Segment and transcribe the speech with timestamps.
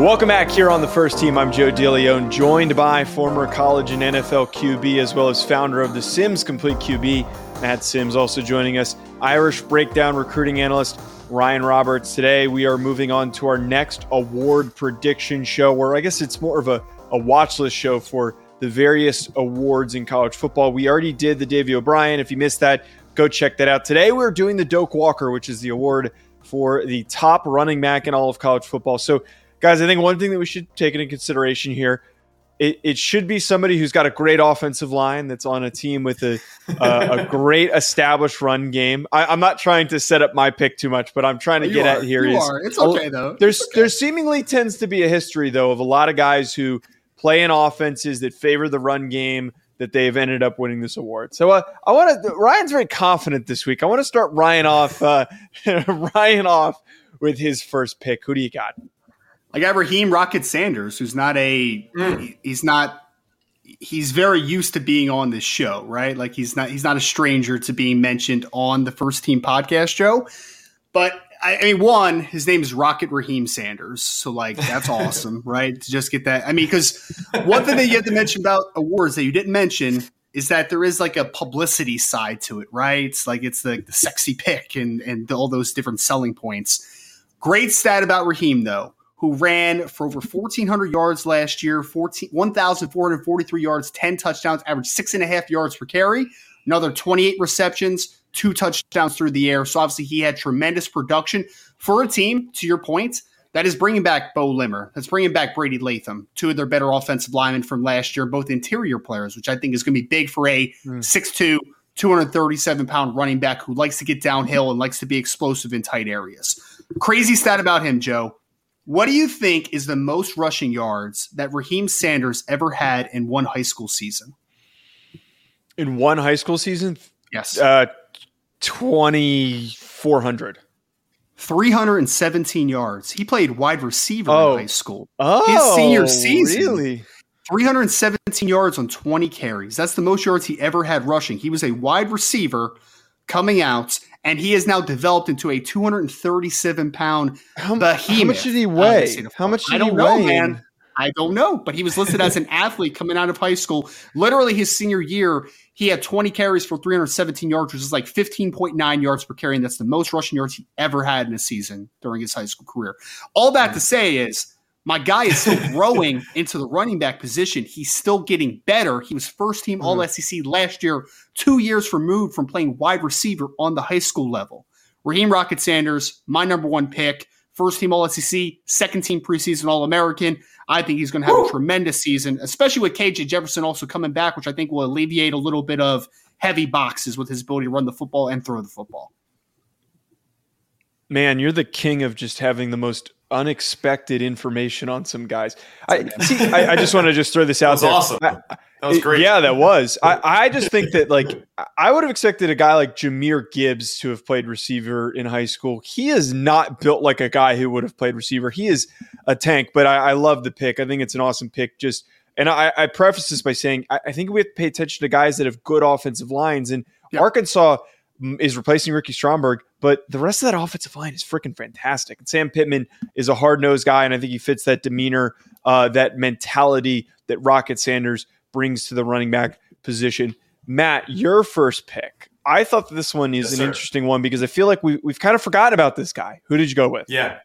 [0.00, 1.36] Welcome back here on the first team.
[1.36, 5.92] I'm Joe DeLeone, joined by former college and NFL QB as well as founder of
[5.92, 8.96] the Simms Complete QB, Matt Simms, also joining us.
[9.20, 10.98] Irish breakdown recruiting analyst
[11.28, 12.14] Ryan Roberts.
[12.14, 16.40] Today we are moving on to our next award prediction show, where I guess it's
[16.40, 20.72] more of a, a watch list show for the various awards in college football.
[20.72, 22.20] We already did the Davy O'Brien.
[22.20, 23.84] If you missed that, go check that out.
[23.84, 26.12] Today we're doing the Doak Walker, which is the award
[26.42, 28.96] for the top running back in all of college football.
[28.96, 29.24] So
[29.60, 32.02] guys, I think one thing that we should take into consideration here,
[32.58, 36.02] it, it should be somebody who's got a great offensive line that's on a team
[36.02, 39.06] with a a great established run game.
[39.12, 41.68] I, am not trying to set up my pick too much, but I'm trying to
[41.68, 43.36] you get are, at here is it's okay though.
[43.40, 43.80] There's okay.
[43.80, 46.82] there seemingly tends to be a history though of a lot of guys who
[47.16, 51.34] play in offenses that favor the run game that they've ended up winning this award.
[51.34, 52.34] So uh, I want to.
[52.34, 53.82] Ryan's very confident this week.
[53.82, 55.02] I want to start Ryan off.
[55.02, 55.24] Uh,
[56.14, 56.76] Ryan off
[57.20, 58.24] with his first pick.
[58.26, 58.74] Who do you got?
[59.52, 62.38] I got Raheem Rocket Sanders, who's not a mm.
[62.42, 63.00] he's not
[63.78, 66.16] he's very used to being on this show, right?
[66.16, 69.94] Like he's not he's not a stranger to being mentioned on the first team podcast
[69.94, 70.28] show.
[70.92, 75.42] But I, I mean, one, his name is Rocket Raheem Sanders, so like that's awesome,
[75.44, 75.80] right?
[75.80, 76.46] To just get that.
[76.46, 76.98] I mean, because
[77.44, 80.70] one thing that you have to mention about awards that you didn't mention is that
[80.70, 83.04] there is like a publicity side to it, right?
[83.04, 86.86] It's like it's the, the sexy pick and and all those different selling points.
[87.40, 93.90] Great stat about Raheem though who ran for over 1,400 yards last year, 1,443 yards,
[93.90, 96.26] 10 touchdowns, averaged six and a half yards per carry,
[96.64, 99.66] another 28 receptions, two touchdowns through the air.
[99.66, 101.44] So obviously he had tremendous production
[101.76, 103.20] for a team, to your point,
[103.52, 104.90] that is bringing back Beaux Limmer.
[104.94, 108.48] That's bringing back Brady Latham, two of their better offensive linemen from last year, both
[108.48, 110.98] interior players, which I think is going to be big for a mm.
[110.98, 111.58] 6'2",
[111.96, 115.82] 237 pound running back who likes to get downhill and likes to be explosive in
[115.82, 116.80] tight areas.
[117.00, 118.39] Crazy stat about him, Joe.
[118.90, 123.28] What do you think is the most rushing yards that Raheem Sanders ever had in
[123.28, 124.34] one high school season?
[125.76, 126.98] In one high school season?
[127.32, 127.56] Yes.
[127.56, 127.86] Uh,
[128.58, 130.58] 2,400.
[131.36, 133.12] 317 yards.
[133.12, 134.54] He played wide receiver oh.
[134.54, 135.08] in high school.
[135.20, 136.60] Oh, his senior season.
[136.60, 137.04] Really?
[137.48, 139.76] 317 yards on 20 carries.
[139.76, 141.38] That's the most yards he ever had rushing.
[141.38, 142.74] He was a wide receiver
[143.28, 148.06] coming out and he has now developed into a 237 pound how, behemoth.
[148.06, 149.26] How much did he um, weigh?
[149.34, 150.26] How much did I don't he know, weigh?
[150.26, 150.64] man.
[150.96, 153.88] I don't know, but he was listed as an athlete coming out of high school.
[154.14, 159.02] Literally, his senior year, he had 20 carries for 317 yards, which is like 15.9
[159.02, 161.88] yards per carry, and that's the most rushing yards he ever had in a season
[162.02, 162.96] during his high school career.
[163.32, 164.54] All that to say is
[164.84, 167.64] my guy is still growing into the running back position.
[167.64, 169.00] He's still getting better.
[169.00, 169.86] He was first team mm-hmm.
[169.86, 174.30] All SEC last year, two years removed from playing wide receiver on the high school
[174.30, 174.66] level.
[175.04, 179.84] Raheem Rocket Sanders, my number one pick, first team All SEC, second team preseason All
[179.84, 180.38] American.
[180.68, 181.46] I think he's going to have Woo!
[181.48, 185.32] a tremendous season, especially with KJ Jefferson also coming back, which I think will alleviate
[185.32, 186.08] a little bit of
[186.38, 189.12] heavy boxes with his ability to run the football and throw the football.
[191.08, 195.56] Man, you're the king of just having the most unexpected information on some guys.
[195.88, 196.38] I see.
[196.38, 198.30] I, I just want to just throw this out that was there.
[198.30, 198.42] Awesome.
[198.80, 199.20] that was great.
[199.20, 199.98] Yeah, that was.
[200.02, 201.28] I, I just think that like
[201.78, 205.44] I would have expected a guy like Jahmyr Gibbs to have played receiver in high
[205.44, 205.80] school.
[205.84, 208.50] He is not built like a guy who would have played receiver.
[208.50, 208.88] He is
[209.26, 209.70] a tank.
[209.74, 210.80] But I, I love the pick.
[210.80, 211.78] I think it's an awesome pick.
[211.78, 212.04] Just
[212.36, 215.04] and I, I preface this by saying I, I, think we have to pay attention
[215.04, 216.70] to guys that have good offensive lines.
[216.70, 217.20] And yeah.
[217.20, 217.78] Arkansas
[218.38, 222.18] is replacing Ricky Stromberg, but the rest of that offensive line is freaking fantastic.
[222.18, 225.34] And Sam Pittman is a hard nosed guy, and I think he fits that demeanor,
[225.64, 230.34] uh, that mentality that Rocket Sanders brings to the running back position.
[230.66, 232.28] Matt, your first pick.
[232.46, 233.64] I thought that this one is yes, an sir.
[233.66, 236.40] interesting one because I feel like we, we've kind of forgot about this guy.
[236.44, 237.06] Who did you go with?
[237.08, 237.38] Yeah.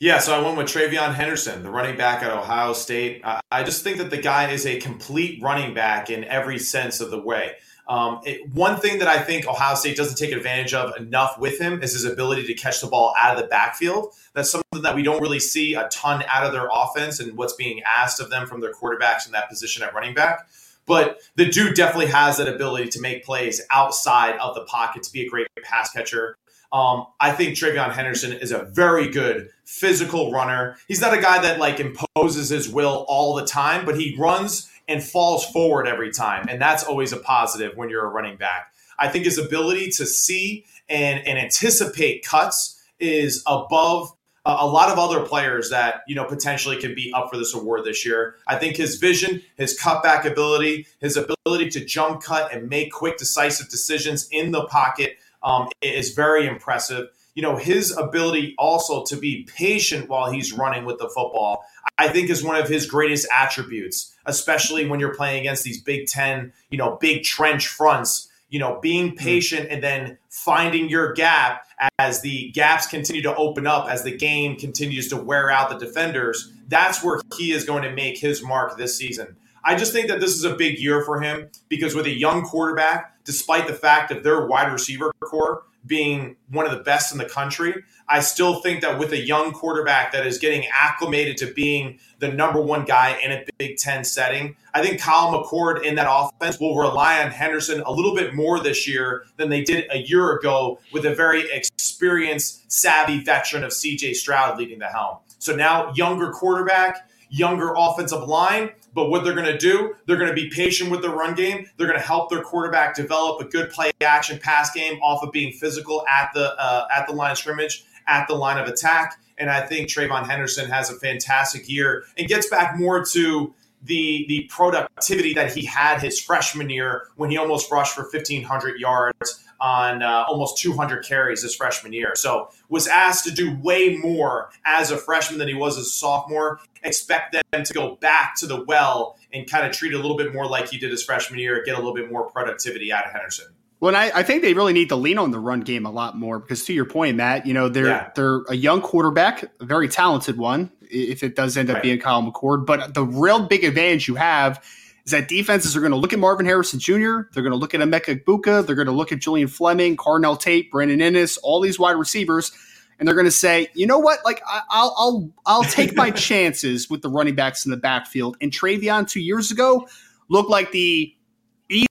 [0.00, 3.22] Yeah, so I went with TreVeyon Henderson, the running back at Ohio State.
[3.52, 7.12] I just think that the guy is a complete running back in every sense of
[7.12, 7.52] the way.
[7.92, 11.60] Um, it, one thing that I think Ohio State doesn't take advantage of enough with
[11.60, 14.14] him is his ability to catch the ball out of the backfield.
[14.32, 17.52] That's something that we don't really see a ton out of their offense and what's
[17.52, 20.48] being asked of them from their quarterbacks in that position at running back.
[20.86, 25.12] But the dude definitely has that ability to make plays outside of the pocket, to
[25.12, 26.38] be a great pass catcher.
[26.72, 30.78] Um, I think TreVeyon Henderson is a very good physical runner.
[30.88, 34.71] He's not a guy that like imposes his will all the time, but he runs
[34.88, 38.72] and falls forward every time, and that's always a positive when you're a running back.
[38.98, 44.12] I think his ability to see and, and anticipate cuts is above
[44.44, 47.84] a lot of other players that you know potentially could be up for this award
[47.84, 48.36] this year.
[48.46, 53.18] I think his vision, his cutback ability, his ability to jump cut and make quick,
[53.18, 57.08] decisive decisions in the pocket um, is very impressive.
[57.34, 61.64] You know, his ability also to be patient while he's running with the football,
[61.96, 66.06] I think is one of his greatest attributes, especially when you're playing against these Big
[66.06, 69.16] Ten, you know, big trench fronts you know, being hmm.
[69.16, 71.66] patient and then finding your gap
[71.98, 75.84] as the gaps continue to open up, as the game continues to wear out the
[75.84, 79.34] defenders, that's where he is going to make his mark this season.
[79.64, 82.42] I just think that this is a big year for him because with a young
[82.42, 87.18] quarterback, despite the fact of their wide receiver core being one of the best in
[87.18, 91.52] the country, I still think that with a young quarterback that is getting acclimated to
[91.52, 95.96] being the number one guy in a Big Ten setting, I think Kyle McCord in
[95.96, 99.86] that offense will rely on Henderson a little bit more this year than they did
[99.90, 105.18] a year ago with a very experienced, savvy veteran of CJ Stroud leading the helm.
[105.38, 110.28] So now, younger quarterback, younger offensive line but what they're going to do, they're going
[110.28, 111.66] to be patient with the run game.
[111.76, 115.32] They're going to help their quarterback develop a good play action pass game off of
[115.32, 119.18] being physical at the uh, at the line of scrimmage, at the line of attack.
[119.38, 124.24] And I think TreVeyon Henderson has a fantastic year and gets back more to the
[124.28, 129.44] the productivity that he had his freshman year when he almost rushed for 1500 yards
[129.62, 132.12] on uh, almost 200 carries his freshman year.
[132.16, 135.90] So was asked to do way more as a freshman than he was as a
[135.90, 136.60] sophomore.
[136.82, 140.16] Expect them to go back to the well and kind of treat it a little
[140.16, 143.06] bit more like he did his freshman year, get a little bit more productivity out
[143.06, 143.46] of Henderson.
[143.78, 146.16] Well, I, I, think they really need to lean on the run game a lot
[146.16, 148.10] more because, to your point, Matt, you know they're yeah.
[148.14, 150.70] they're a young quarterback, a very talented one.
[150.82, 151.82] If it does end up right.
[151.82, 154.64] being Kyle McCord, but the real big advantage you have
[155.04, 157.74] is that defenses are going to look at Marvin Harrison Jr., they're going to look
[157.74, 161.60] at Emeka Egbuka, they're going to look at Julian Fleming, Carnell Tate, Brandon Inniss, all
[161.60, 162.52] these wide receivers,
[162.98, 166.10] and they're going to say, you know what, like I, will I'll I'll take my
[166.12, 168.36] chances with the running backs in the backfield.
[168.40, 169.88] And TreVeyon two years ago
[170.28, 171.14] looked like the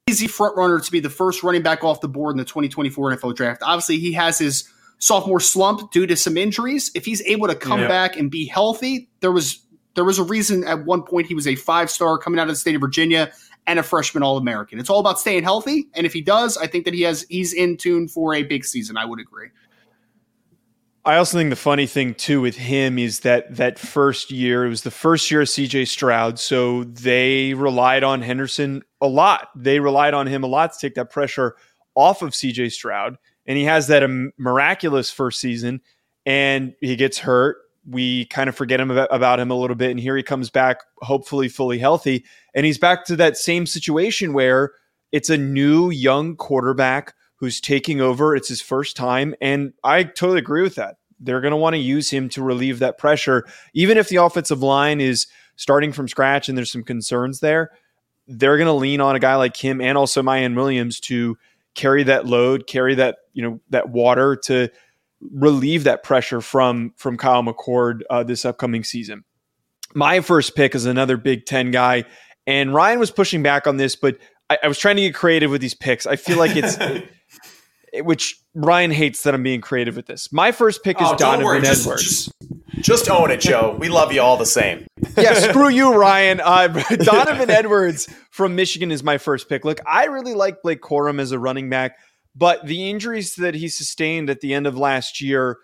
[0.08, 3.18] easy front runner to be the first running back off the board in the 2024
[3.18, 3.62] NFL draft.
[3.64, 4.70] Obviously, he has his
[5.00, 6.92] sophomore slump due to some injuries.
[6.94, 7.88] If he's able to come yeah.
[7.88, 9.60] back and be healthy, there was
[9.96, 12.50] there was a reason at one point he was a five star coming out of
[12.50, 13.32] the state of Virginia
[13.68, 14.80] and a freshman All American.
[14.80, 17.54] It's all about staying healthy, and if he does, I think that he has he's
[17.54, 18.98] in tune for a big season.
[18.98, 19.50] I would agree.
[21.04, 24.70] I also think the funny thing too with him is that that first year it
[24.70, 29.50] was the first year of CJ Stroud, so they relied on Henderson a lot.
[29.56, 31.56] They relied on him a lot to take that pressure
[31.96, 33.18] off of CJ Stroud,
[33.48, 35.82] and he has that um, miraculous first season,
[36.26, 37.58] and he gets hurt
[37.88, 40.82] we kind of forget him about, him a little bit and here he comes back
[41.02, 42.26] hopefully fully healthy.
[42.54, 44.72] And he's back to that same situation where
[45.12, 48.36] it's a new young quarterback who's taking over.
[48.36, 50.98] It's his first time and i totally agree with that.
[51.20, 53.46] They're going to want to use him to relieve that pressure.
[53.74, 57.72] Even if the offensive line is starting from scratch and there's some concerns there
[58.28, 61.38] they're going to lean on a guy like him and also Miyan Williams to
[61.74, 64.70] carry that load carry that you know that water to
[65.32, 69.24] relieve that pressure from from Kyle McCord uh, this upcoming season.
[69.94, 72.06] My first pick is another Big Ten guy,
[72.48, 74.18] and Ryan was pushing back on this, but
[74.50, 76.06] I, I was trying to get creative with these picks.
[76.06, 76.78] I feel like it's.
[77.94, 80.32] it, which Ryan hates that I'm being creative with this.
[80.32, 81.58] My first pick is oh, Donovan worry.
[81.60, 82.04] Edwards.
[82.04, 82.32] Just,
[82.70, 83.76] just, just, own it, Joe.
[83.80, 84.88] We love you all the same.
[85.18, 86.40] yeah, screw you, Ryan.
[86.40, 89.66] Uh, Donovan Edwards from Michigan is my first pick.
[89.66, 91.98] Look, I really like Blake Corum as a running back.
[92.36, 95.58] But the injuries that he sustained at the end of last year,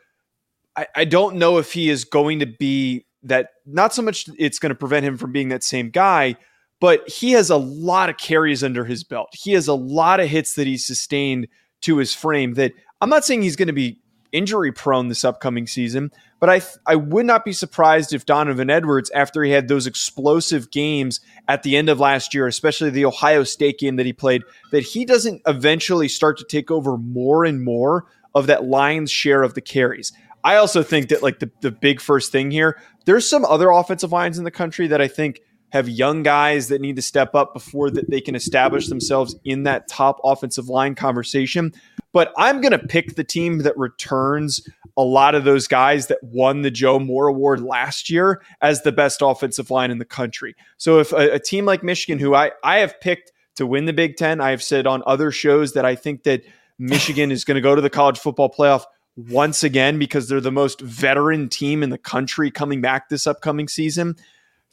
[0.76, 3.52] I, I don't know if he is going to be that.
[3.66, 6.36] Not so much it's going to prevent him from being that same guy,
[6.80, 9.30] but he has a lot of carries under his belt.
[9.34, 11.48] He has a lot of hits that he sustained
[11.82, 14.00] to his frame that I'm not saying he's going to be
[14.32, 19.10] injury prone this upcoming season, but I I would not be surprised if Donovan Edwards,
[19.12, 23.44] after he had those explosive games at the end of last year, especially the Ohio
[23.44, 27.64] State game that he played, that he doesn't eventually start to take over more and
[27.64, 28.06] more
[28.36, 30.12] of that lion's share of the carries.
[30.44, 34.12] I also think that like the, the big first thing here, there's some other offensive
[34.12, 37.54] lines in the country that I think have young guys that need to step up
[37.54, 41.74] before that they can establish themselves in that top offensive line conversation.
[42.14, 44.62] But I'm going to pick the team that returns
[44.96, 48.92] a lot of those guys that won the Joe Moore Award last year as the
[48.92, 50.56] best offensive line in the country.
[50.78, 53.94] So if a, a team like Michigan, who I, I have picked to win the
[53.94, 56.44] Big Ten, I have said on other shows that I think that
[56.80, 58.86] Michigan is going to go to the college football playoff.
[59.18, 63.68] once again because they're the most veteran team in the country coming back this upcoming
[63.68, 64.16] season.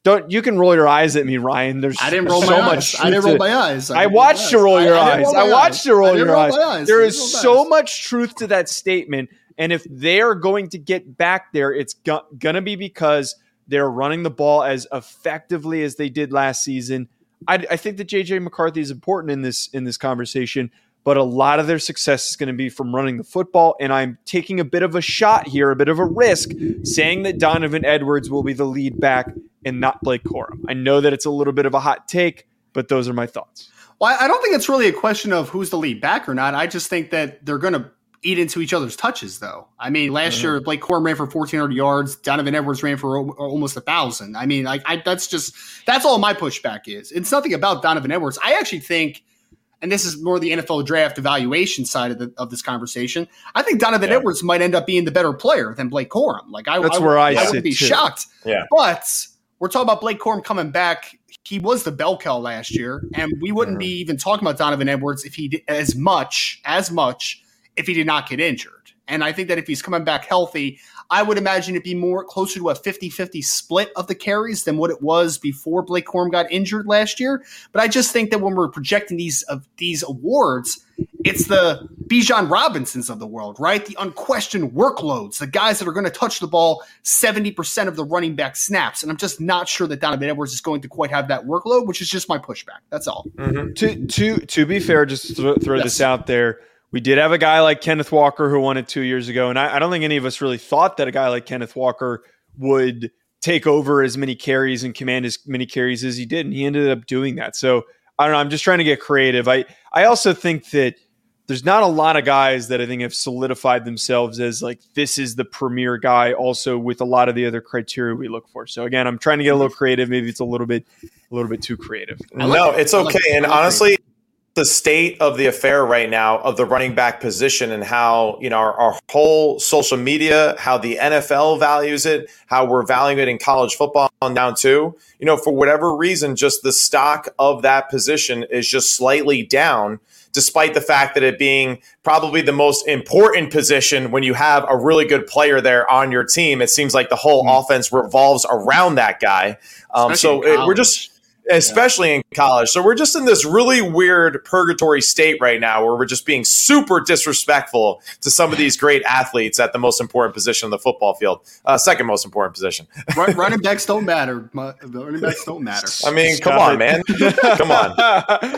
[0.04, 1.80] Don't you can roll your eyes at me, Ryan?
[1.80, 3.00] There's I didn't roll so my much eyes.
[3.00, 3.90] I didn't roll my eyes.
[3.90, 5.26] I watched you roll your eyes.
[5.26, 6.87] I watched you roll your eyes.
[6.87, 9.30] There I is didn't roll my so much truth to that statement.
[9.56, 13.37] And if they are going to get back there, it's go- going to be because
[13.66, 17.08] they're running the ball as effectively as they did last season.
[17.49, 20.70] I, I think that JJ McCarthy is important in this in this conversation,
[21.04, 23.76] but a lot of their success is going to be from running the football.
[23.78, 26.50] And I'm taking a bit of a shot here, a bit of a risk,
[26.82, 29.28] saying that Donovan Edwards will be the lead back
[29.64, 30.64] and not Blake Corum.
[30.66, 33.26] I know that it's a little bit of a hot take, but those are my
[33.26, 33.70] thoughts.
[34.00, 36.54] Well, I don't think it's really a question of who's the lead back or not.
[36.54, 37.90] I just think that they're going to
[38.23, 39.68] eat into each other's touches, though.
[39.78, 40.46] I mean, last mm-hmm.
[40.46, 42.16] year Blake Corum ran for 1,400 yards.
[42.16, 44.37] Donovan Edwards ran for o- almost a thousand.
[44.37, 45.54] I mean, like I, that's just
[45.87, 47.12] that's all my pushback is.
[47.12, 48.38] It's nothing about Donovan Edwards.
[48.42, 49.23] I actually think,
[49.85, 53.29] and this is more the NFL draft evaluation side of the, of this conversation.
[53.55, 54.17] I think Donovan Yeah.
[54.17, 56.49] Edwards might end up being the better player than Blake Corum.
[56.49, 57.85] Like I, That's I, where I I sit, wouldn't be too.
[57.85, 58.26] shocked.
[58.47, 58.64] Yeah.
[58.71, 59.07] But
[59.59, 61.19] we're talking about Blake Corum coming back.
[61.45, 64.00] He was the bell cow last year, and we wouldn't be mm-hmm.
[64.00, 67.43] even talking about Donovan Edwards if he did as much as much
[67.76, 68.73] if he did not get injured.
[69.07, 72.25] And I think that if he's coming back healthy, I would imagine it'd be more
[72.25, 76.30] closer to a 50-50 split of the carries than what it was before Blake Corum
[76.32, 77.42] got injured last year.
[77.73, 80.80] But I just think that when we're projecting these of these awards,
[81.25, 83.84] it's the Bijan Robinsons of the world, right?
[83.84, 88.04] The unquestioned workloads, the guys that are going to touch the ball 70% of the
[88.04, 89.02] running back snaps.
[89.02, 91.87] And I'm just not sure that Donovan Edwards is going to quite have that workload,
[91.87, 92.78] which is just my pushback.
[92.90, 93.26] That's all.
[93.37, 93.73] Mm-hmm.
[93.75, 95.84] to to to be fair, just throw, throw Yes.
[95.84, 96.61] this out there.
[96.94, 99.58] We did have a guy like Kenneth Walker who won it two years ago, and
[99.58, 102.22] I, I don't think any of us really thought that a guy like Kenneth Walker
[102.56, 103.10] would
[103.40, 106.64] take over as many carries and command as many carries as he did, and he
[106.64, 107.56] ended up doing that.
[107.56, 107.82] So
[108.16, 108.38] I don't know.
[108.38, 109.48] I'm just trying to get creative.
[109.48, 110.94] I I also think that
[111.48, 115.18] there's not a lot of guys that I think have solidified themselves as like this
[115.18, 116.32] is the premier guy.
[116.32, 118.68] Also with a lot of the other criteria we look for.
[118.68, 120.08] So again, I'm trying to get a little creative.
[120.08, 122.20] Maybe it's a little bit a little bit too creative.
[122.32, 122.82] Like no, it.
[122.82, 123.34] it's I like okay.
[123.34, 123.50] and it.
[123.50, 123.98] honestly,
[124.54, 128.49] the state of the affair right now of the running back position and how you
[128.49, 133.28] know our, our whole social media, how the NFL values it, how we're valuing it
[133.28, 134.96] in college football down too.
[135.18, 139.99] You know, for whatever reason, just the stock of that position is just slightly down.
[140.32, 144.76] Despite the fact that it being probably the most important position when you have a
[144.76, 148.96] really good player there on your team, it seems like the whole offense revolves around
[148.96, 149.58] that guy.
[149.92, 151.11] Um, so it- we're just
[151.50, 152.68] especially in college.
[152.70, 156.44] So we're just in this really weird purgatory state right now where we're just being
[156.44, 160.78] super disrespectful to some of these great athletes at the most important position on the
[160.78, 162.86] football field, uh, second most important position.
[163.16, 164.48] Run, running backs don't matter.
[164.52, 165.88] My- Running backs don't matter.
[166.06, 166.78] I mean, Stop come on, it.
[166.78, 167.02] man,
[167.56, 167.94] come on.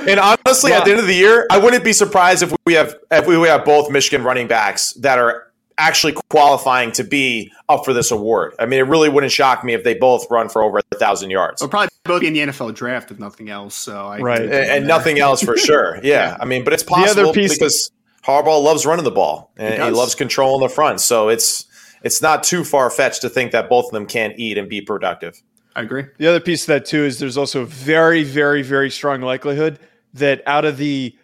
[0.08, 2.94] And honestly, at the end of the year, I wouldn't be surprised if we have
[3.10, 5.45] if we have both Michigan running backs that are
[5.78, 8.54] actually qualifying to be up for this award.
[8.59, 11.30] I mean, it really wouldn't shock me if they both run for over a thousand
[11.30, 11.61] yards.
[11.61, 13.75] We'll probably both be in the NFL draft if nothing else.
[13.75, 14.40] So I Right.
[14.42, 15.99] and, and nothing else for sure.
[16.02, 17.90] Yeah, I mean, but it's possible piece- because
[18.25, 19.97] Harbaugh loves running the ball and He he, does.
[19.97, 21.00] loves controlling the front.
[21.00, 21.64] So it's
[22.02, 24.80] it's not too far fetched to think that both of them can eat and be
[24.80, 25.40] productive.
[25.75, 26.04] I agree.
[26.18, 29.78] The other piece of that too is there's also a very, very, very strong likelihood
[30.14, 31.14] that out of the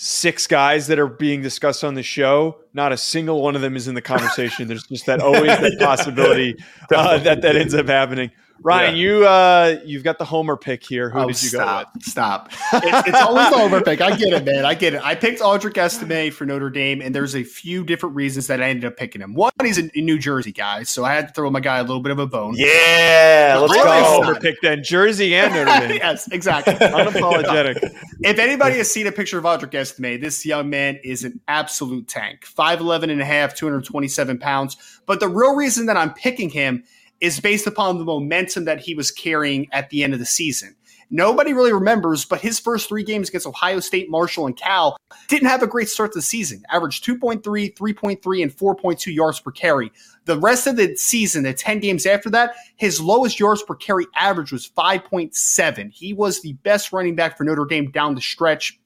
[0.00, 3.74] six guys that are being discussed on the show, not a single one of them
[3.74, 4.68] is in the conversation.
[4.68, 6.56] there's just that always that possibility
[6.94, 8.30] uh, that that ends up happening.
[8.62, 9.00] Ryan, Yeah.
[9.00, 11.10] you uh, you've got the homer pick here.
[11.10, 12.02] Who oh, did you stop, go with?
[12.04, 12.52] Stop.
[12.72, 14.00] It's, it's always the over pick.
[14.00, 14.64] I get it, man.
[14.64, 15.02] I get it.
[15.04, 18.68] I picked Audric Estime for Notre Dame, and there's a few different reasons that I
[18.68, 19.34] ended up picking him.
[19.34, 22.00] One, he's a New Jersey guy, so I had to throw my guy a little
[22.00, 22.54] bit of a bone.
[22.56, 23.84] Yeah, let's Really?
[23.88, 24.22] Really go.
[24.22, 24.82] homer pick then.
[24.82, 25.96] Jersey and Notre Dame.
[25.98, 26.74] yes, exactly.
[27.22, 27.78] Unapologetic.
[28.20, 32.08] if anybody has seen a picture of Audric Estime, this young man is an absolute
[32.08, 32.44] tank.
[32.44, 34.76] 5'11 and a half, 227 pounds.
[35.06, 36.84] But the real reason that I'm picking him
[37.20, 40.74] is based upon the momentum that he was carrying at the end of the season.
[41.10, 44.98] Nobody really remembers, but his first three games against Ohio State, Marshall, and Cal
[45.28, 46.62] didn't have a great start to the season.
[46.70, 49.90] Averaged 2.3, 3.3, and 4.2 yards per carry.
[50.26, 54.06] The rest of the season, the 10 games after that, his lowest yards per carry
[54.16, 55.92] average was 5.7.
[55.92, 58.78] He was the best running back for Notre Dame down the stretch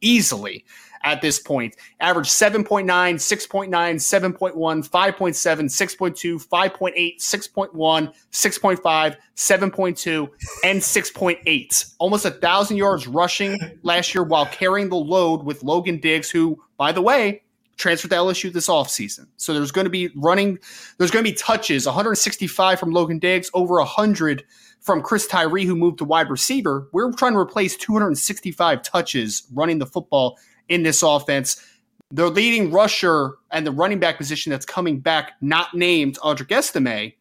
[0.00, 0.64] easily
[1.06, 1.76] at this point.
[2.00, 10.28] Average 7.9, 6.9, 7.1, 5.7, 6.2, 5.8, 6.1, 6.5, 7.2,
[10.64, 11.94] and 6.8.
[11.98, 16.60] Almost a thousand yards rushing last year while carrying the load with Logan Diggs, who,
[16.76, 17.42] by the way,
[17.76, 19.28] transferred to LSU this offseason.
[19.36, 20.58] So there's going to be running,
[20.98, 24.44] there's going to be touches, 165 from Logan Diggs, over 100
[24.80, 26.88] from Chris Tyree, who moved to wide receiver.
[26.92, 31.62] We're trying to replace 265 touches running the football in this offense.
[32.10, 37.12] the leading rusher and the running back position that's coming back, not named Audric Estime,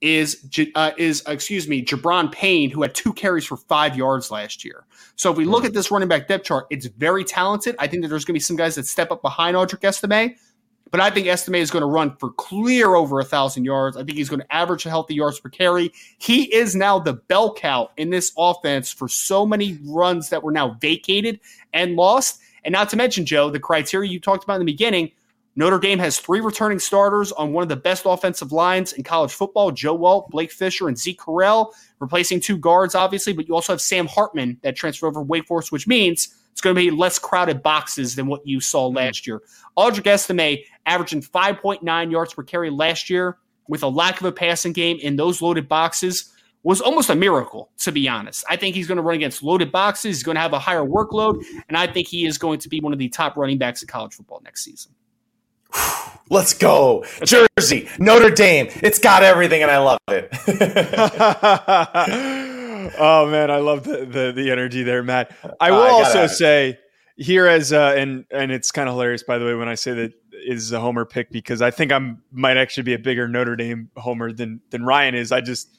[0.00, 4.64] is uh, is excuse me, Gi'Bran Payne, who had two carries for five yards last
[4.64, 4.86] year.
[5.16, 7.74] So if we look at this running back depth chart, it's very talented.
[7.78, 10.36] I think that there's going to be some guys that step up behind Audric Estime,
[10.92, 13.96] but I think Estime is going to run for clear over a thousand yards.
[13.96, 15.92] I think he's going to average a healthy yards per carry.
[16.18, 20.52] He is now the bell cow in this offense for so many runs that were
[20.52, 21.40] now vacated
[21.72, 22.40] and lost.
[22.68, 25.12] And not to mention, Joe, the criteria you talked about in the beginning
[25.56, 29.32] Notre Dame has three returning starters on one of the best offensive lines in college
[29.32, 33.72] football Joe Alt, Blake Fisher, and Zeke Correll, replacing two guards, obviously, but you also
[33.72, 37.18] have Sam Hartman that transferred over Wake Forest, which means it's going to be less
[37.18, 38.98] crowded boxes than what you saw mm-hmm.
[38.98, 39.40] last year.
[39.78, 44.74] Audric Estime averaging 5.9 yards per carry last year with a lack of a passing
[44.74, 48.44] game in those loaded boxes was almost a miracle, to be honest.
[48.48, 50.16] I think he's going to run against loaded boxes.
[50.16, 52.80] He's going to have a higher workload, and I think he is going to be
[52.80, 54.92] one of the top running backs in college football next season.
[56.30, 57.04] Let's go.
[57.24, 58.68] Jersey, Notre Dame.
[58.82, 60.28] It's got everything and I love it.
[62.98, 65.34] oh man, I love the, the, the energy there, Matt.
[65.60, 66.78] I will uh, I also say
[67.16, 69.92] here as uh, and and it's kind of hilarious by the way when I say
[69.92, 73.56] that is a homer pick because I think I'm might actually be a bigger Notre
[73.56, 75.32] Dame homer than than Ryan is.
[75.32, 75.77] I just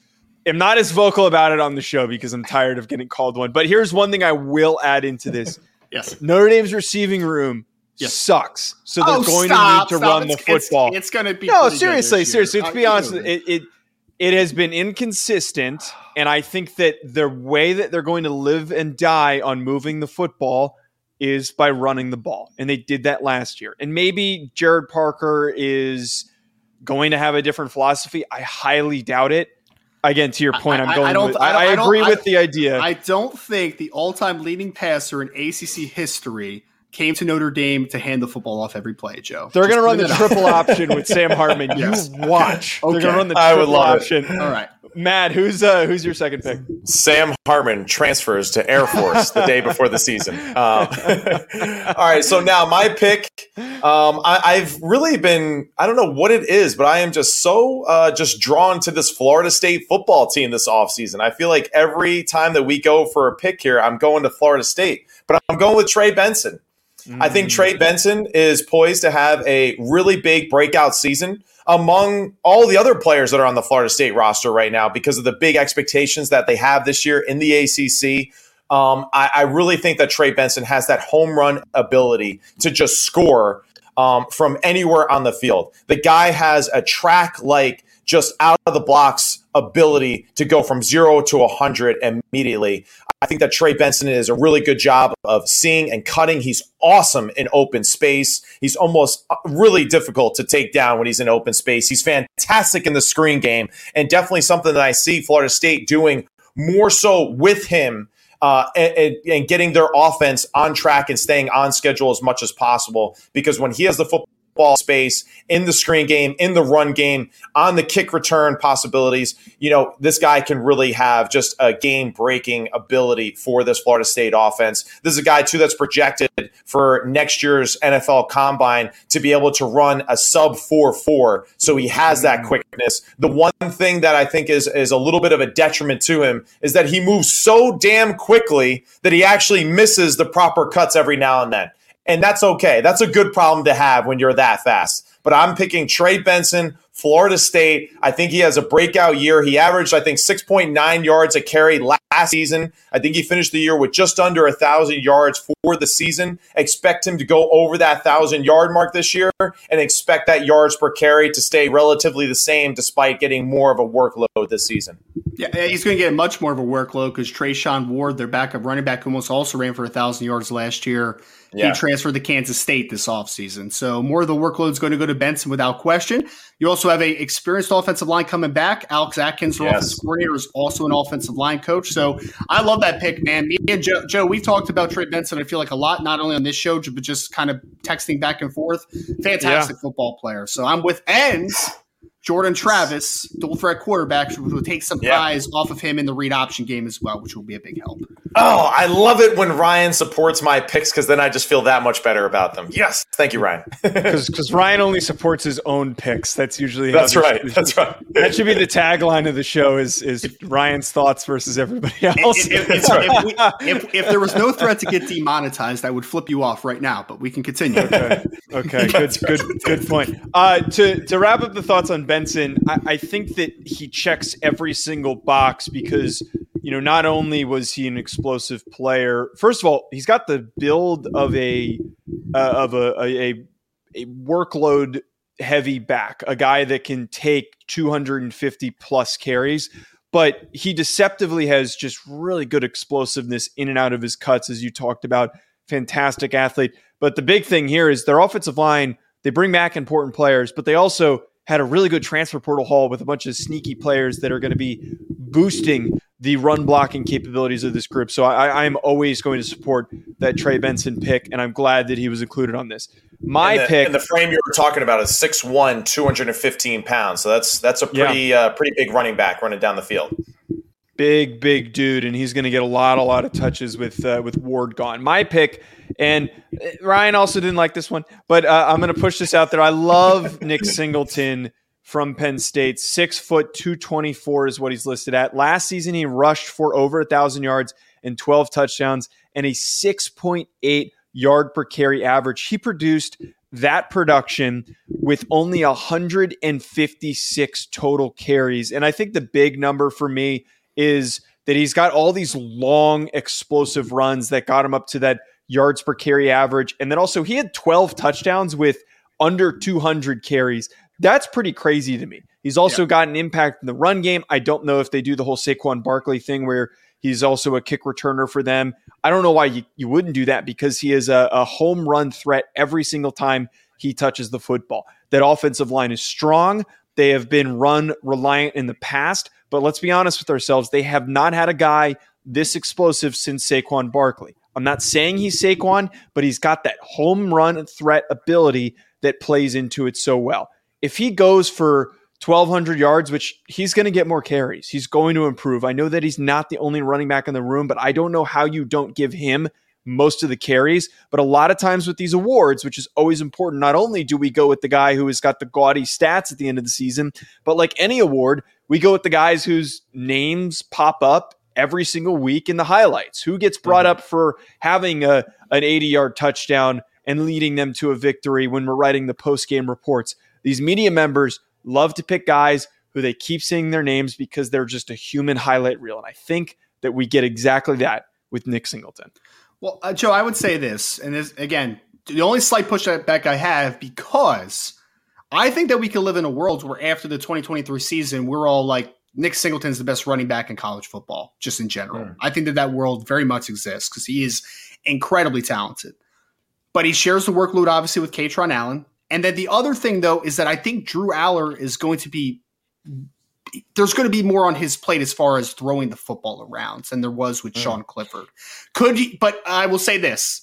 [0.50, 3.38] am not as vocal about it on the show because I'm tired of getting called
[3.38, 3.52] one.
[3.52, 5.60] But here's one thing I will add into this.
[5.92, 6.22] yes.
[6.22, 7.66] Notre Dame's receiving room
[8.00, 8.14] yes.
[8.14, 8.76] sucks.
[8.84, 10.20] So they're oh, going stop, to need to stop.
[10.20, 10.88] run it's, the football.
[10.90, 12.62] It's, it's going to be no, seriously, seriously.
[12.62, 13.64] To uh, be honest, it, it
[14.18, 15.84] it has been inconsistent,
[16.18, 20.00] and I think that the way that they're going to live and die on moving
[20.00, 20.76] the football
[21.20, 23.76] is by running the ball, and they did that last year.
[23.80, 26.30] And maybe Gerad Parker is
[26.84, 28.24] going to have a different philosophy.
[28.32, 29.50] I highly doubt it
[30.04, 32.80] again to your point i'm going I, I, with, I, I agree with the idea.
[32.80, 38.00] I don't think the all-time leading passer in acc history came to Notre Dame to
[38.00, 39.50] hand the football off every play, Joe.
[39.54, 41.78] They're going to run the triple option with Sam Hartman.
[41.78, 42.10] yes.
[42.10, 42.82] You watch.
[42.84, 42.94] Okay.
[42.94, 44.26] They're going to run the triple I would love option.
[44.26, 44.40] It.
[44.40, 44.70] All right.
[44.96, 46.60] Matt, who's uh, who's your second pick?
[46.84, 50.36] Sam Hartman transfers to Air Force the day before the season.
[50.36, 53.30] Um, all right, so now my pick.
[53.58, 57.42] Um, I, have really been I don't know what it is, but I am just
[57.42, 61.22] so uh, just drawn to this Florida State football team this offseason.
[61.22, 64.30] I feel like every time that we go for a pick here, I'm going to
[64.30, 66.60] Florida State, but I'm going with Trey Benson.
[67.10, 67.22] Mm.
[67.22, 72.68] I think Trey Benson is poised to have a really big breakout season among all
[72.68, 75.32] the other players that are on the Florida State roster right now because of the
[75.32, 78.34] big expectations that they have this year in the ACC.
[78.72, 83.04] Um, I, I, really think that Trey Benson has that home run ability to just
[83.04, 83.64] score
[83.98, 85.74] um, from anywhere on the field.
[85.88, 90.82] The guy has a track like just out of the blocks ability to go from
[90.82, 92.86] zero to 100 immediately.
[93.22, 96.42] I think that Trey Benson is a really good job of seeing and cutting.
[96.42, 98.42] He's awesome in open space.
[98.62, 101.90] He's almost uh, really difficult to take down when he's in open space.
[101.90, 106.28] He's fantastic in the screen game and definitely something that I see Florida State doing
[106.56, 108.10] more so with him
[108.42, 112.54] uh, and, and, getting their offense on track and staying on schedule as much as
[112.54, 113.18] possible.
[113.34, 116.92] Because when he has the football, ball space, in the screen game, in the run
[116.92, 119.36] game, on the kick return possibilities.
[119.60, 124.04] You know, this guy can really have just a game breaking ability for this Florida
[124.04, 124.84] State offense.
[125.02, 129.52] This is a guy, too, that's projected for next year's NFL combine to be able
[129.52, 131.48] to run a sub 4 4.
[131.56, 132.48] So he has that mm-hmm.
[132.48, 133.02] quickness.
[133.18, 136.22] The one thing that I think is, is a little bit of a detriment to
[136.22, 140.98] him is that he moves so damn quickly that he actually misses the proper cuts
[140.98, 141.72] every now and then
[142.10, 142.82] and that's okay.
[142.82, 145.08] That's a good problem to have when you're that fast.
[145.24, 147.92] But I'm picking Trey Benson, Florida State.
[148.02, 149.42] I think he has a breakout year.
[149.44, 152.74] He averaged, I think, 6.9 yards a carry last season.
[152.92, 156.40] I think he finished the year with just under a thousand yards for the season.
[156.56, 160.76] Expect him to go over that thousand yard mark this year, and expect that yards
[160.76, 164.98] per carry to stay relatively the same despite getting more of a workload this season.
[165.36, 168.66] Yeah, he's going to get much more of a workload because Treshaun Ward, their backup
[168.66, 171.22] running back, almost also ran for a thousand yards last year.
[171.54, 171.68] Yeah.
[171.68, 173.72] He transferred to Kansas State this offseason.
[173.72, 176.28] So more of the workload is going to go to Benson without question.
[176.60, 178.86] You also have a experienced offensive line coming back.
[178.90, 179.78] Alex Atkins, their yes.
[179.78, 181.90] offensive coordinator, is also an offensive line coach.
[181.90, 182.20] So
[182.50, 183.48] I love that pick, man.
[183.48, 186.20] Me and Joe, Joe we've talked about Trey Benson, I feel like a lot, not
[186.20, 188.86] only on this show, but just kind of texting back and forth.
[189.24, 189.82] Fantastic yeah.
[189.82, 190.46] football player.
[190.48, 191.72] So I'm with ends
[192.22, 195.12] Jordan Travis, dual threat quarterback, will take some yeah.
[195.12, 197.60] guys off of him in the read option game as well, which will be a
[197.60, 198.00] big help.
[198.36, 201.82] Oh, I love it when Ryan supports my picks because then I just feel that
[201.82, 202.68] much better about them.
[202.72, 203.64] Yes, thank you, Ryan.
[204.00, 206.34] Because Ryan only supports his own picks.
[206.34, 207.42] That's usually that's right.
[207.54, 207.96] That's right.
[208.14, 212.48] That should be the tagline of the show: is is Ryan's thoughts versus everybody else.
[212.48, 213.36] If, if, if, we,
[213.68, 216.82] if, if, there was no threat to get demonetized, I would flip you off right
[216.82, 217.06] now.
[217.08, 217.80] But we can continue.
[217.82, 218.24] Okay.
[218.54, 218.88] Okay.
[218.92, 219.18] good.
[219.26, 219.64] Good.
[219.64, 220.16] Good point.
[220.34, 224.36] Uh, to to wrap up the thoughts on Benson, I, I think that he checks
[224.42, 226.24] every single box because
[226.62, 230.50] you know, not only was he an explosive player, first of all, he's got the
[230.58, 231.80] build of a
[232.34, 233.46] uh, of a, a,
[233.96, 235.02] a workload
[235.40, 239.70] heavy back, a guy that can take 250 plus carries,
[240.12, 244.64] but he deceptively has just really good explosiveness in and out of his cuts, as
[244.64, 245.32] you talked about.
[245.68, 246.74] Fantastic athlete.
[247.00, 250.66] But the big thing here is their offensive line, they bring back important players, but
[250.66, 254.18] they also had a really good transfer portal haul with a bunch of sneaky players
[254.18, 258.12] that are going to be boosting the run blocking capabilities of this group.
[258.12, 261.98] So I, am always going to support that Trey Benson pick, and I'm glad that
[261.98, 262.88] he was included on this.
[263.20, 267.22] My and the, pick, and the frame you were talking about is 6'1", 215 pounds.
[267.22, 268.42] So that's that's a pretty yeah.
[268.42, 270.16] uh, pretty big running back running down the field.
[271.00, 274.04] Big big dude, and he's going to get a lot a lot of touches with
[274.04, 275.02] uh, with Ward gone.
[275.02, 275.64] My pick,
[275.98, 276.30] and
[276.62, 279.50] uh, Ryan also didn't like this one, but uh, I'm going to push this out
[279.50, 279.62] there.
[279.62, 282.82] I love Nick Singleton from Penn State.
[282.82, 285.34] Six foot, 224 is what he's listed at.
[285.34, 290.92] Last season, he rushed for over a 1,000 yards and 12 touchdowns and a 6.8
[291.14, 292.48] yard per carry average.
[292.48, 293.22] He produced
[293.54, 298.74] that production with only 156 total carries.
[298.74, 300.46] And I think the big number for me
[300.80, 305.20] is that he's got all these long, explosive runs that got him up to that
[305.50, 306.74] yards per carry average.
[306.80, 308.78] And then also, he had 12 touchdowns with
[309.20, 310.70] under 200 carries.
[311.00, 312.22] That's pretty crazy to me.
[312.44, 312.88] He's also yeah.
[312.88, 314.24] got an impact in the run game.
[314.30, 317.62] I don't know if they do the whole Saquon Barkley thing where he's also a
[317.62, 318.74] kick returner for them.
[319.04, 321.88] I don't know why you, you wouldn't do that because he is a, a home
[321.88, 324.86] run threat every single time he touches the football.
[325.10, 326.64] That offensive line is strong.
[326.96, 330.70] They have been run reliant in the past, but let's be honest with ourselves.
[330.70, 334.36] They have not had a guy this explosive since Saquon Barkley.
[334.56, 339.56] I'm not saying he's Saquon, but he's got that home run threat ability that plays
[339.56, 340.50] into it so well
[340.82, 341.92] if he goes for
[342.26, 345.64] 1200 yards, which he's going to get more carries, he's going to improve.
[345.64, 348.12] I know that he's not the only running back in the room, but I don't
[348.12, 349.50] know how you don't give him
[349.86, 350.90] most of the carries.
[351.10, 354.18] But a lot of times with these awards, which is always important, not only do
[354.18, 356.64] we go with the guy who has got the gaudy stats at the end of
[356.64, 357.12] the season,
[357.44, 362.18] but like any award, we go with the guys whose names pop up every single
[362.18, 363.22] week in the highlights.
[363.22, 364.00] Who gets brought mm-hmm.
[364.00, 368.66] up for having a an 80 yard touchdown and leading them to a victory when
[368.66, 370.16] we're writing the post game reports?
[370.44, 374.66] These media members love to pick guys who they keep seeing their names because they're
[374.66, 375.98] just a human highlight reel.
[375.98, 379.12] And I think that we get exactly that with Nick Singleton.
[379.62, 383.36] Well, uh, Joe, I would say this, and this, again, the only slight pushback I
[383.36, 384.74] have because
[385.32, 388.48] I think that we can live in a world where after the 2023 season, we're
[388.48, 392.06] all like, Nick Singleton's the best running back in college football, just in general.
[392.06, 392.16] Mm.
[392.22, 394.44] I think that that world very much exists because he is
[394.86, 395.96] incredibly talented.
[396.74, 398.86] But he shares the workload, obviously, with Kaytron Allen.
[399.10, 402.10] And then the other thing, though, is that I think Drew Allar is going to
[402.10, 402.42] be
[403.76, 406.86] there's going to be more on his plate as far as throwing the football around
[406.86, 407.62] than there was with mm.
[407.62, 408.28] Sean Clifford.
[408.74, 410.42] Could he, but I will say this: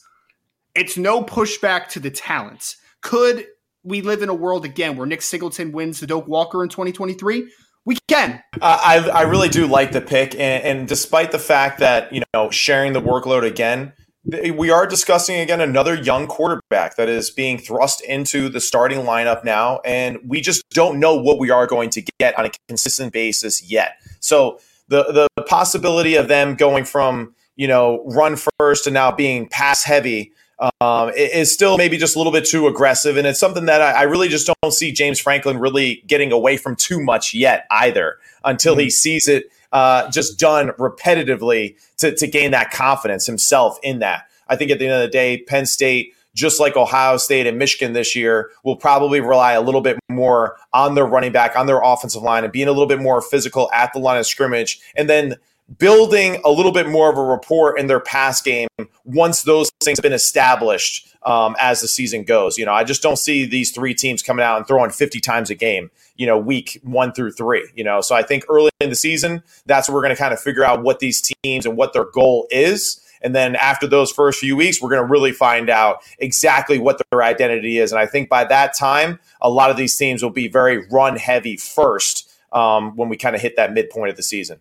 [0.75, 2.77] it's no pushback to the talents.
[3.01, 3.47] Could
[3.83, 7.51] we live in a world again where Nick Singleton wins the Doak Walker in 2023?
[7.85, 8.43] We can.
[8.61, 12.23] Uh, I I really do like the pick, and, and despite the fact that you
[12.35, 13.93] know sharing the workload again
[14.27, 19.45] we are discussing again another young quarterback that is being thrust into the starting lineup
[19.45, 23.13] now, and we just don't know what we are going to get on a consistent
[23.13, 23.99] basis yet.
[24.21, 24.59] So
[24.89, 29.85] the the possibility of them going from you know run first to now being pass
[29.85, 30.33] heavy
[30.81, 33.93] um, is still maybe just a little bit too aggressive, and it's something that I,
[33.93, 38.19] I, really just don't see James Franklin really getting away from too much yet either
[38.43, 38.85] until mm-hmm.
[38.85, 44.23] he sees it uh, just done repetitively to, to gain that confidence himself in that.
[44.49, 47.59] I think at the end of the day, Penn State, just like Ohio State and
[47.59, 51.67] Michigan this year, will probably rely a little bit more on their running back, on
[51.67, 54.81] their offensive line, and being a little bit more physical at the line of scrimmage.
[54.97, 55.35] And then
[55.79, 58.69] building a little bit more of a rapport in their pass game
[59.05, 62.57] once those things have been established um, as the season goes.
[62.57, 65.51] You know, I just don't see these three teams coming out and throwing 50 times
[65.51, 68.01] a game, you know, week one through three, you know.
[68.01, 70.65] So I think early in the season, that's where we're going to kind of figure
[70.65, 73.01] out what these teams and what their goal is.
[73.23, 77.01] And then after those first few weeks, we're going to really find out exactly what
[77.11, 77.91] their identity is.
[77.91, 81.17] And I think by that time, a lot of these teams will be very run
[81.17, 84.61] heavy first um, when we kind of hit that midpoint of the season.